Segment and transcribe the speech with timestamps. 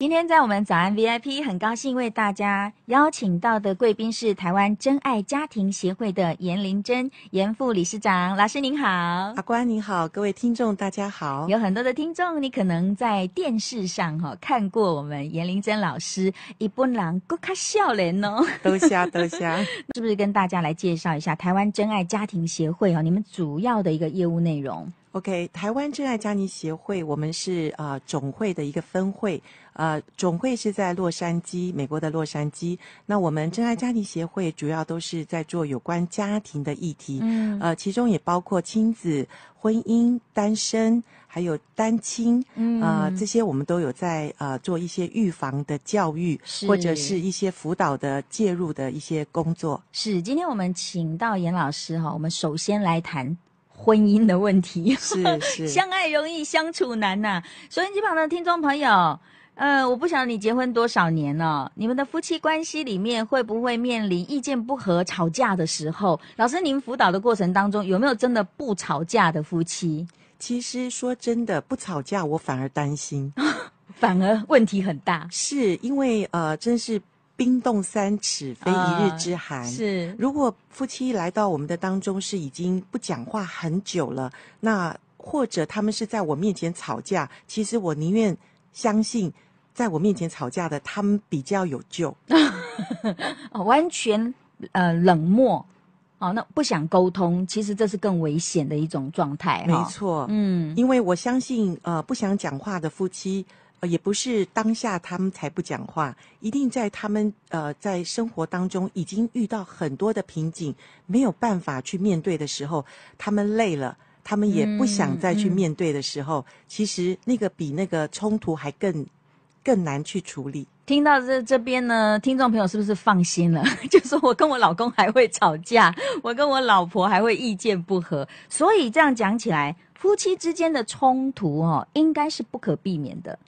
[0.00, 11.48] 今天在我们早安 VIP，很高兴为大家邀请到的贵宾是台湾真爱家庭协会的严玲珍严副理事长老师您好，阿关您好，各位听众大家好。
[11.48, 19.64] 有很多的听众，你可能在电视上哈看过我们严玲珍老师一本人够卡笑脸哦，多谢 多谢，
[19.96, 23.02] 是不是跟大家来介绍一下台湾真爱家庭协会哦？
[23.02, 29.42] 你们主要的一个业务内容？OK，台湾真爱家庭协会，我们是呃总会的一个分会，
[29.78, 32.76] 呃总会是在洛杉矶，美国的洛杉矶。
[33.06, 49.80] 那我们真爱家庭协会主要都是在做有关家庭的议题，嗯，呃其中也包括亲子、婚姻、单身，还有单亲，嗯，呃这些我们都有在呃做一些预防的教育，或者是一些辅导的介入的一些工作。
[49.92, 53.38] 是，今天我们请到严老师哈，我们首先来谈。
[53.80, 57.44] 婚姻的问题是 是，相爱容易相处难呐、啊。
[57.70, 59.16] 收音机旁的听众朋友，
[59.58, 66.18] 呃，我不晓得你结婚多少年了，你们的夫妻关系里面会不会面临意见不合、吵架的时候？
[66.36, 70.06] 老师，您辅导的过程当中有没有真的不吵架的夫妻？
[70.38, 73.32] 其实说真的，不吵架我反而担心，
[73.98, 77.02] 反而问题很大，是因为呃，真是。
[77.38, 79.64] 冰冻三尺，非一日之寒。
[79.64, 84.28] Uh, 是，如果夫妻来到我们的当中是已经不讲话很久了，
[84.58, 88.36] 那或者他们是在我面前吵架，其实我宁愿
[88.72, 89.32] 相信，
[89.78, 92.12] 在我面前吵架的他们比较有救。
[93.64, 94.34] 完全
[94.72, 95.64] 呃冷漠，
[96.18, 99.64] 哦，那不想沟通，其实这是更危险的一种状态。
[99.68, 103.46] 没错，嗯，因为我相信，呃，不想讲话的夫妻。
[103.80, 110.74] 呃，也不是当下他们才不讲话，一定在他们呃在生活当中已经遇到很多的瓶颈，
[111.06, 112.84] 没有办法去面对的时候，
[113.16, 119.06] 他们累了，他们也不想再去面对的时候，嗯嗯、其实那个比那个冲突还更
[119.68, 120.66] 更难去处理。
[120.86, 123.62] 听到这这边呢，听众朋友是不是放心了？
[123.90, 133.38] 就说我跟我老公还会吵架，我跟我老婆还会意见不合，所以这样讲起来，夫妻之间的冲突哦，应该是不可避免的。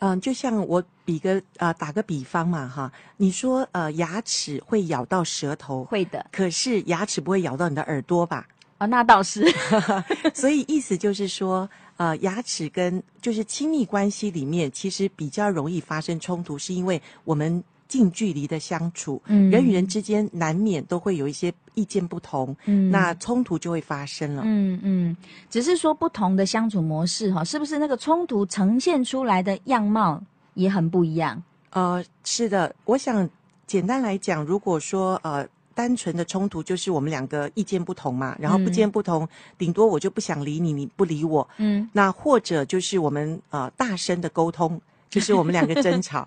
[0.00, 8.44] 嗯，就像我比个呃打个比方嘛哈，你说呃牙齿会咬到舌头，会的，可是牙齿不会咬到你的耳朵吧？
[8.78, 9.44] 啊、哦，那倒是。
[10.34, 17.62] 所以意思就是说，呃，牙齿跟就是亲密关系里面，其实比较容易发生冲突，是因为我们。
[17.88, 25.16] 近距离的相处，嗯，人与人之间难免都会有一些意见不同，嗯，那冲突就会发生了，嗯嗯，
[25.48, 30.22] 只是说不同的相处模式哈，是不是那个冲突呈现出来的样貌
[30.52, 31.42] 也很不一样？
[31.70, 33.26] 呃，是的，我想
[33.66, 35.48] 简单来讲，如果说呃
[35.78, 46.26] 单纯的冲突就是我们两个意见不同嘛，然后不见不同，嗯，顶多我就不想理你，你不理我，嗯，那或者就是我们呃大声的沟通，就是我们两个争吵，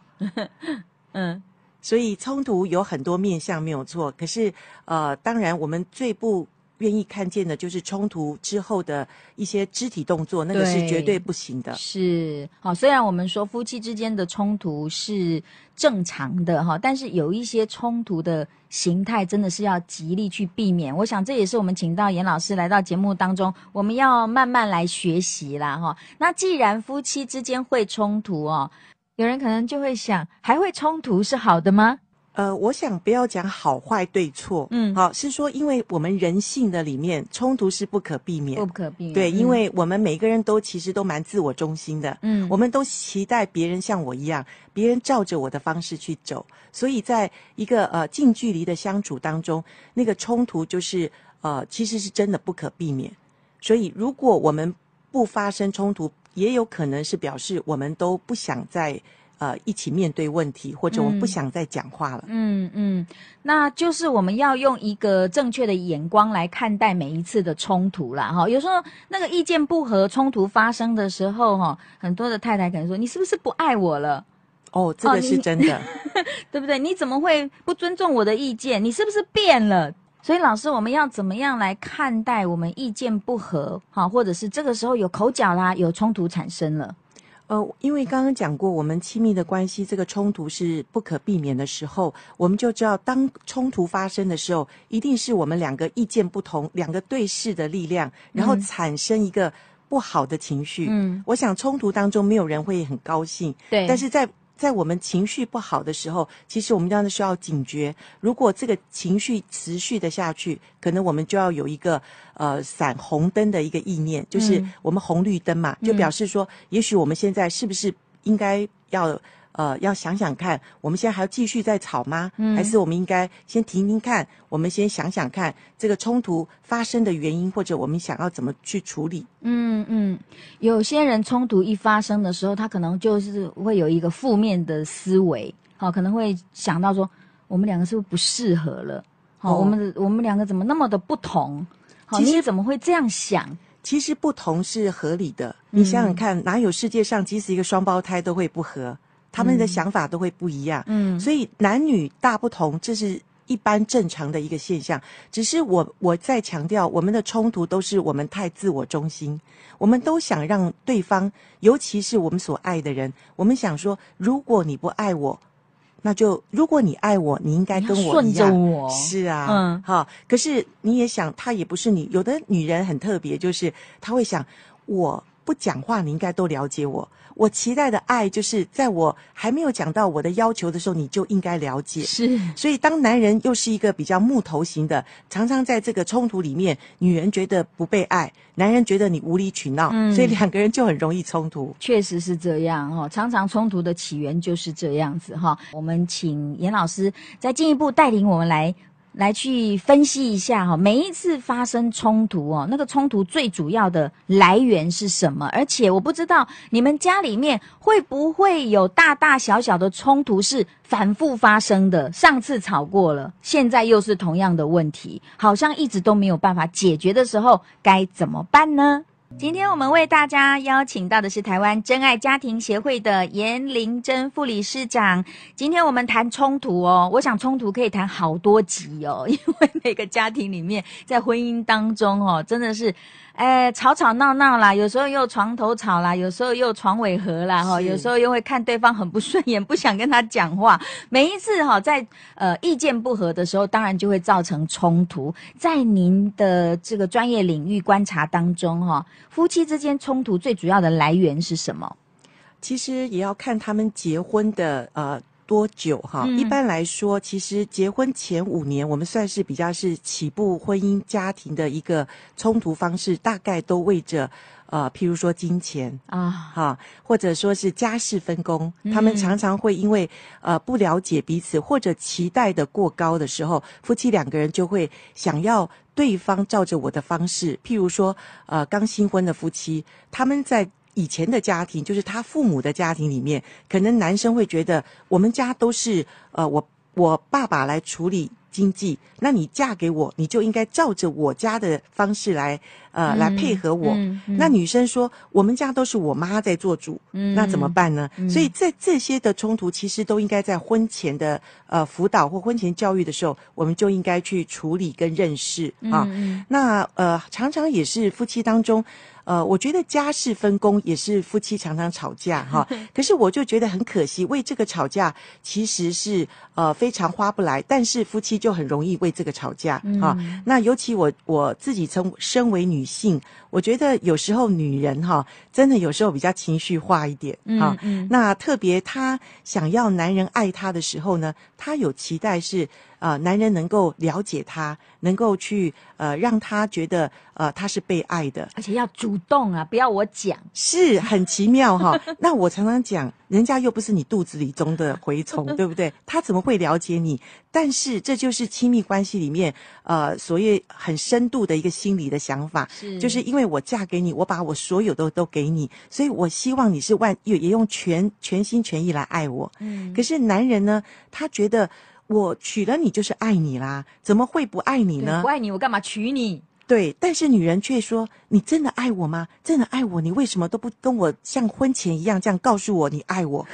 [1.12, 1.44] 嗯。
[1.84, 4.54] 所以冲突有很多面向没有错，可是
[4.86, 6.48] 呃，当然我们最不
[6.82, 11.74] 愿意看见的就是冲突之后的一些肢体动作，那个是绝对不行的。
[11.76, 15.42] 是，好，虽然我们说夫妻之间的冲突是
[15.76, 20.96] 正常的哈，但是有一些冲突的形态真的是要极力去避免。
[20.96, 25.96] 我想这也是我们请到严老师来到节目当中，我们要慢慢来学习啦哈。
[26.18, 28.70] 那既然夫妻之间会冲突哦。
[29.18, 32.00] 有人可能就会想，还会冲突是好的吗？
[32.42, 44.44] 呃，我想不要讲好坏对错，嗯，好，是说因为我们人性的里面冲突是不可避免，不可避免，对，嗯，因为我们每个人都其实都蛮自我中心的，嗯，我们都期待别人像我一样，
[44.74, 49.64] 别人照着我的方式去走，所以在一个呃近距离的相处当中，
[49.94, 53.12] 那个冲突就是呃其实是真的不可避免，
[53.60, 54.74] 所以如果我们
[55.12, 59.00] 不发生冲突，也有可能是表示我们都不想再
[59.42, 62.24] 呃一起面对问题，或者我们不想再讲话了。
[62.28, 63.08] 嗯嗯，
[63.42, 68.32] 那就是我们要用一个正确的眼光来看待每一次的冲突啦。
[68.32, 68.48] 哈。
[68.48, 68.74] 有时候
[69.08, 74.24] 那个意见不合、冲突发生的时候，哈，很多的太太可能说：“你是不是不爱我了？”
[74.74, 75.82] 哦，这个是真的，哦、
[76.52, 76.78] 对不对？
[76.78, 78.82] 你怎么会不尊重我的意见？
[78.82, 79.92] 你是不是变了？
[80.22, 86.96] 所以老师，我们要怎么样来看待我们意见不合，哈，或者是这个时候有口角啦，有冲突产生了？
[87.52, 99.52] 呃，因为刚刚讲过，我们亲密的关系这个冲突是不可避免的时候，我们就知道，当冲突发生的时候，一定是我们两个意见不同，两个对视的力量，然后产生一个
[99.90, 100.88] 不好的情绪。
[100.90, 103.54] 嗯，我想冲突当中没有人会很高兴。
[103.70, 104.26] 对，但是在
[104.62, 107.96] 在我们情绪不好的时候，其实我们真的需要警觉。
[108.20, 112.00] 如果这个情绪持续的下去，可能我们就要有一个
[112.36, 117.92] 呃闪红灯的一个意念，就是我们红绿灯嘛，就表示说，也许我们现在是不是
[118.22, 119.20] 应该要。
[119.54, 122.32] 呃，要想想看，我们现在还要继续再吵吗？
[122.38, 124.26] 嗯，还是我们应该先停停看？
[124.50, 129.26] 我们先想想看这个冲突发生的原因，或者我们想要怎么去处理？
[129.42, 130.20] 嗯嗯，
[130.60, 137.10] 有些人冲突一发生的时候，他可能就是会有一个负面的思维，好、哦，可能会想到说，
[137.48, 139.04] 我们两个是不是不适合了？
[139.38, 141.66] 好、哦，我们我们两个怎么那么的不同？
[142.06, 143.58] 好，其实你怎么会这样想？
[143.84, 145.56] 其实不同是合理的。
[145.72, 148.96] 你想想看，嗯、哪有世界上即使一个双胞胎都会不合？
[149.32, 155.02] 他们的想法都会不一样，嗯，所以男女大不同，这是一般正常的一个现象。
[155.32, 159.40] 只是我我在强调，我们的冲突都是我们太自我中心，
[159.78, 161.32] 我们都想让对方，
[161.62, 165.40] 尤其是我们所爱的人，我们想说，如果你不爱我，
[166.02, 170.08] 那就如果你爱我，你应该跟我一样，顺着我，是啊，嗯，好。
[170.28, 172.10] 可是你也想，他也不是你。
[172.12, 174.46] 有的女人很特别，就是她会想，
[174.88, 177.06] 我不讲话，你应该都了解我。
[177.36, 182.04] 我期待的爱，就是在我还没有讲到我的要求的时候，你就应该了解。
[182.04, 191.76] 是，所以当男人又是一个比较木头型的，常常在这个冲突里面，女人觉得不被爱，男人觉得你无理取闹，嗯，所以两个人就很容易冲突。
[191.82, 195.58] 确实是这样哦，常常冲突的起源就是这样子哈。
[195.74, 198.74] 我们请严老师再进一步带领我们来。
[199.14, 205.50] 来去分析一下哈，每一次发生冲突哦，那个冲突最主要的来源是什么？
[205.52, 212.12] 而且我不知道你们家里面会不会有大大小小的冲突是反复发生的。
[212.12, 219.04] 上次吵过了，现在又是同样的问题，好像一直都没有办法解决的时候，该怎么办呢？
[219.38, 225.24] 今天我们为大家邀请到的是台湾真爱家庭协会的严玲珍副理事长。
[225.56, 232.94] 今天我们谈冲突哦，我想冲突可以谈好多集哦，因为每个家庭里面在婚姻当中哦，真的是。
[233.34, 240.80] 哎，吵吵闹闹啦，有时候又床头吵啦，有时候又床尾和啦，哈，有时候又会看对方很不顺眼，不想跟他讲话。
[241.10, 242.06] 每一次哈，在
[242.36, 245.34] 呃意见不合的时候，当然就会造成冲突。
[245.58, 251.96] 在您的这个专业领域观察当中，哈，夫妻之间冲突最主要的来源是什么？
[252.60, 255.22] 其实也要看他们结婚的呃。
[255.52, 256.26] 多久哈？
[256.28, 262.08] 一般来说，其实结婚前五年，我们算是比较是起步婚姻家庭的一个
[262.38, 264.32] 冲突方式，大概都为着
[264.68, 270.10] 呃，譬如说金钱啊，哈，或者说是家事分工，他们常常会因为
[270.40, 278.16] 呃不了解彼此或者期待的过高的时候，夫妻两个人就会想要对方照着我的方式，譬如说
[278.46, 280.66] 呃刚新婚的夫妻，他们在。
[280.94, 292.60] 以前的家庭，就是他父母的家庭里面，可能男生会觉得我们家都是呃，我我爸爸来处理经济，那你嫁给我，你就应该照着我家的方式来
[292.92, 293.94] 呃、嗯、来配合我。
[293.94, 298.10] 嗯嗯、那女生说，我们家都是我妈在做主，嗯、那怎么办呢？
[298.18, 306.06] 嗯、所以在这些的冲突，其实都应该在婚前的呃辅导或婚前教育的时候，我们就应该去处理跟认识啊。
[306.12, 308.84] 嗯、那呃，常常也是夫妻当中。
[309.24, 312.68] 呃，我觉得家事分工也是夫妻常常吵架哈。
[312.94, 315.14] 可是我就觉得很可惜，为这个吵架
[315.44, 320.16] 其实是呃非常花不来，但是夫妻就很容易为这个吵架哈。
[320.20, 327.78] 嗯、那尤其我我自己从身为女性，我觉得有时候女人哈，真的有时候比较情绪化一点啊。
[327.82, 332.68] 嗯嗯、那特别她想要男人爱她的时候呢，她有期待是。
[333.02, 342.00] 啊、呃，男人能够了解他，能够去呃让他觉得呃他是被爱的，而且要主动啊，不要我讲，是很奇妙哈。
[342.20, 345.92] 那我常常讲，人家又不是你肚子里中的蛔虫， 对不对？
[346.06, 347.20] 他怎么会了解你？
[347.50, 349.54] 但是这就是亲密关系里面
[349.84, 359.52] 呃所谓很深度的一个心理的想法，是就是因为我嫁给你，我把我所有的都给你，所以我希望你是万也也用全全心全意来爱我。
[359.60, 361.68] 嗯，可是男人呢，他觉得。
[362.12, 365.22] 我娶了你就是爱你啦，怎么会不爱你呢？
[365.22, 366.42] 不爱你，我干嘛娶你？
[366.68, 369.28] 对，但是女人却说：“你真的爱我吗？
[369.44, 370.02] 真的爱我？
[370.02, 373.48] 你为什么都不跟我像婚前一样这样告诉我你爱我？”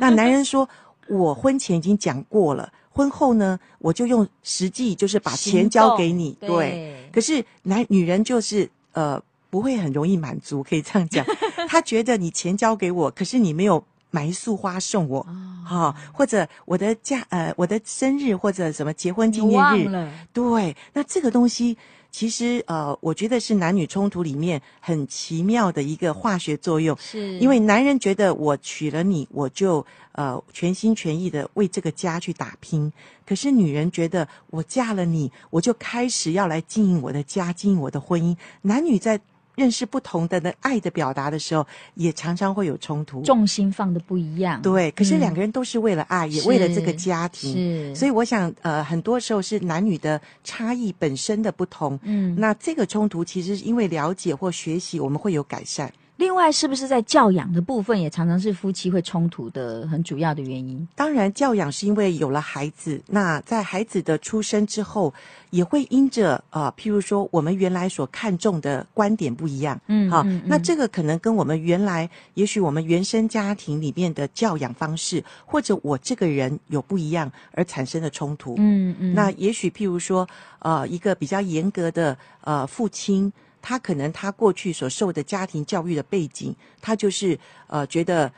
[0.00, 0.66] 那男人说
[1.08, 6.36] ：“我婚前已经讲过了，婚后呢，我就用实际就是把钱交给你。
[6.40, 11.24] 对”对，可是男女人就是呃不会很容易满足，可以这样讲。
[11.68, 13.84] 他觉得你钱交给我，可是你没有。
[14.10, 15.26] 买一束花送我，
[15.66, 21.76] 哈、或者我的嫁呃我的生日或者什么结婚纪念日，对，那这个东西
[22.10, 26.96] 其实呃，我觉得是男女冲突里面很奇妙的一个化学作用。
[26.98, 32.90] 是，因为男人觉得我娶了你，我就呃全心全意的为这个家去打拼；
[33.26, 38.34] 可是女人觉得我嫁了你，我就开始要来经营我的家，经营我的婚姻。
[38.62, 39.20] 男女在。
[39.58, 44.62] 认识不同的那爱的表达的时候，也常常会有冲突，重心放的不一样。
[44.62, 47.52] 对，可是两个人都是为了爱，嗯、也为了这个家庭。
[47.52, 51.98] 是，所以我想，呃，很多时候是男女的差异本身的不同。
[52.04, 55.92] 嗯，那这个冲突其实因为了解或学习，我们会有改善。
[56.18, 60.86] 另外，是不是在教养的部分也常常是夫妻会冲突的很主要的原因？
[60.96, 65.14] 当然，教养是因为有了孩子，那在孩子的出生之后，
[65.50, 83.32] 也会因着呃，譬如说我们原来所看重的观点不一样，嗯，好，嗯嗯、那这个可能跟我们原来，也许我们原生家庭里面的教养方式，或者我这个人有不一样而产生的冲突，嗯嗯，那也许譬如说，呃，一个比较严格的呃父亲。
[83.60, 88.30] 他可能他过去所受的家庭教育的背景，他就是呃觉得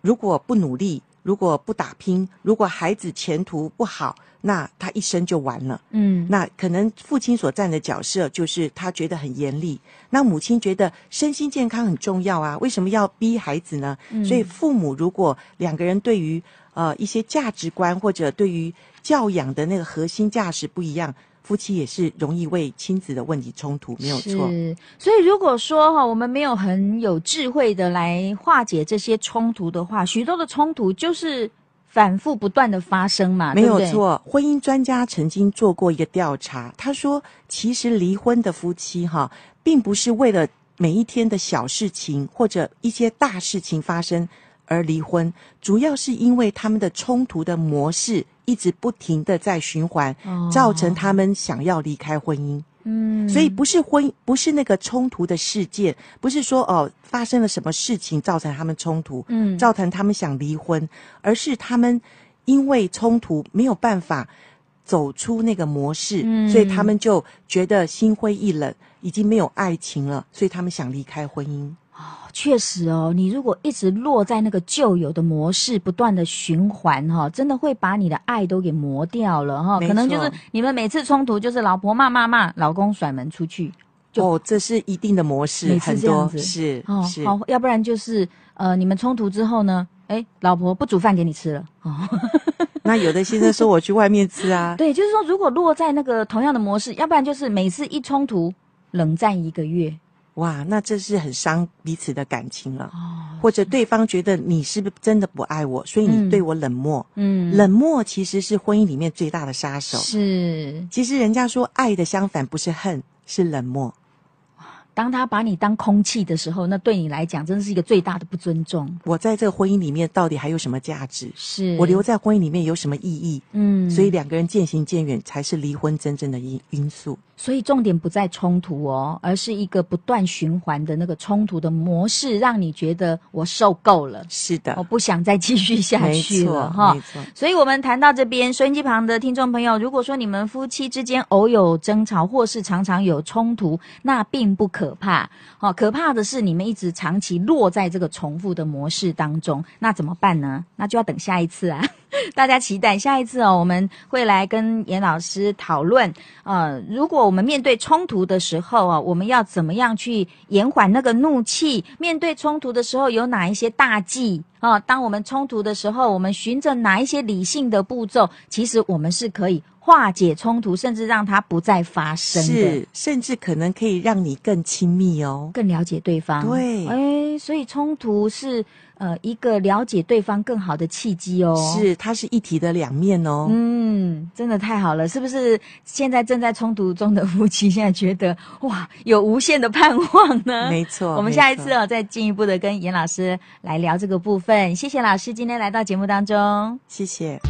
[0.00, 5.80] 如果不努力，如果不打拼，如果孩子前途不好，那他一生就完了。
[5.90, 13.96] 嗯，那可能父亲所占的角色就是他觉得很严厉，那母亲觉得身心健康很重要啊，为什么要逼孩子呢？
[14.10, 16.42] 嗯，所以父母如果两个人对于
[16.74, 21.14] 呃一些价值观或者对于教养的那个核心价值不一样。
[21.42, 24.48] 夫妻也是容易为亲子的问题冲突，没有错。
[24.48, 31.50] 是，所以如果说哈，我们没有很有智慧的来化解这些冲突的话，许多的冲突就是
[31.88, 34.20] 反复不断的发生嘛，没有错。
[34.24, 34.32] 对对。
[34.32, 39.30] 婚姻专家曾经做过一个调查，他说，其实离婚的夫妻哈，
[39.62, 40.46] 并不是为了
[40.78, 44.28] 每一天的小事情或者一些大事情发生
[44.66, 48.24] 而离婚，主要是因为他们的冲突的模式。
[48.44, 50.14] 一直不停的在循环，
[50.52, 52.60] 造成他们想要离开婚姻。
[52.82, 60.86] 嗯，所以不是婚，不是那个冲突的事件，不是说哦发生了什么事情造成他们冲突，嗯，造成他们想离婚，
[61.20, 61.98] 而是他们
[62.44, 64.28] 因为冲突没有办法
[64.84, 71.72] 走出那个模式，嗯，所以他们就觉得心灰意冷，已经没有爱情了，所以他们想离开婚姻。
[71.94, 72.00] 哦，
[72.32, 79.78] 确实哦，你如果一直落在那个旧有的模式，不断的循环哈，真的会把你的爱都给磨掉了哈。
[79.80, 83.70] 可能就是你们每次冲突，就是老婆骂骂骂，老公甩门出去。
[84.16, 91.94] 哦，这是一定的模式，很多是哦，是好，要不然就是呃，你们冲突之后呢，哎，老婆不煮饭给你吃了哦。
[92.84, 94.74] 那有的先生说我去外面吃啊。
[94.76, 98.52] 对，就是说如果落在那个同样的模式，要不然就是每次一冲突
[98.90, 99.94] 冷战一个月。
[100.34, 102.86] 哇，那这是很伤彼此的感情了。
[102.86, 107.04] 哦，或者对方觉得你是不是真的不爱我，所以你对我冷漠。
[107.16, 109.98] 嗯，冷漠其实是婚姻里面最大的杀手。
[109.98, 113.92] 是，其实人家说爱的相反不是恨，是冷漠。
[114.94, 118.86] 当他把你当空气的时候，那对你来讲真的是一个最大的不尊重。
[119.04, 121.30] 我在这个婚姻里面到底还有什么价值？
[121.34, 123.40] 是我留在婚姻里面有什么意义？
[123.52, 127.18] 嗯，所以两个人渐行渐远才是离婚真正的因因素。
[127.42, 134.24] 所以重点不在冲突哦，而是一个不断循环的那个冲突的模式，让你觉得我受够了。
[134.28, 136.96] 是的，我不想再继续下去了哈。
[137.34, 145.28] 所以我们谈到这边，收音机旁的听众朋友，如果说你们夫妻之间偶有争吵，或是常常有冲突，那并不可怕。
[145.58, 150.64] 哦，可怕的是你们一直长期落在这个重复的模式当中，那怎么办呢？
[150.76, 151.84] 那就要等下一次啊。
[152.34, 156.12] 大家期待下一次哦，我们会来跟严老师讨论。
[156.44, 161.84] 呃，如果我们面对冲突的时候啊，我们要怎么样去延缓那个怒气？
[161.98, 164.78] 面对冲突的时候，有哪一些大忌啊？
[164.80, 168.28] 当我们冲突的时候，我们循着哪一些理性的步骤？
[168.48, 172.40] 其实我们是可以化解冲突，甚至让它不再发生。
[172.42, 176.48] 是，甚至可能可以让你更亲密哦，更了解对方。
[176.48, 178.64] 对，哎，所以冲突是。
[178.98, 183.48] 呃，一个了解对方更好的契机哦，是，它是一体的两面哦。
[183.50, 185.60] 嗯，真的太好了，是不是？
[185.84, 190.70] 现在正在冲突中的夫妻，现在觉得哇，有无限的盼望呢？
[190.70, 194.76] 没错，我们下一次哦，再进一步的跟严老师来聊这个部分。
[194.76, 197.40] 谢谢老师今天来到节目当中，谢谢。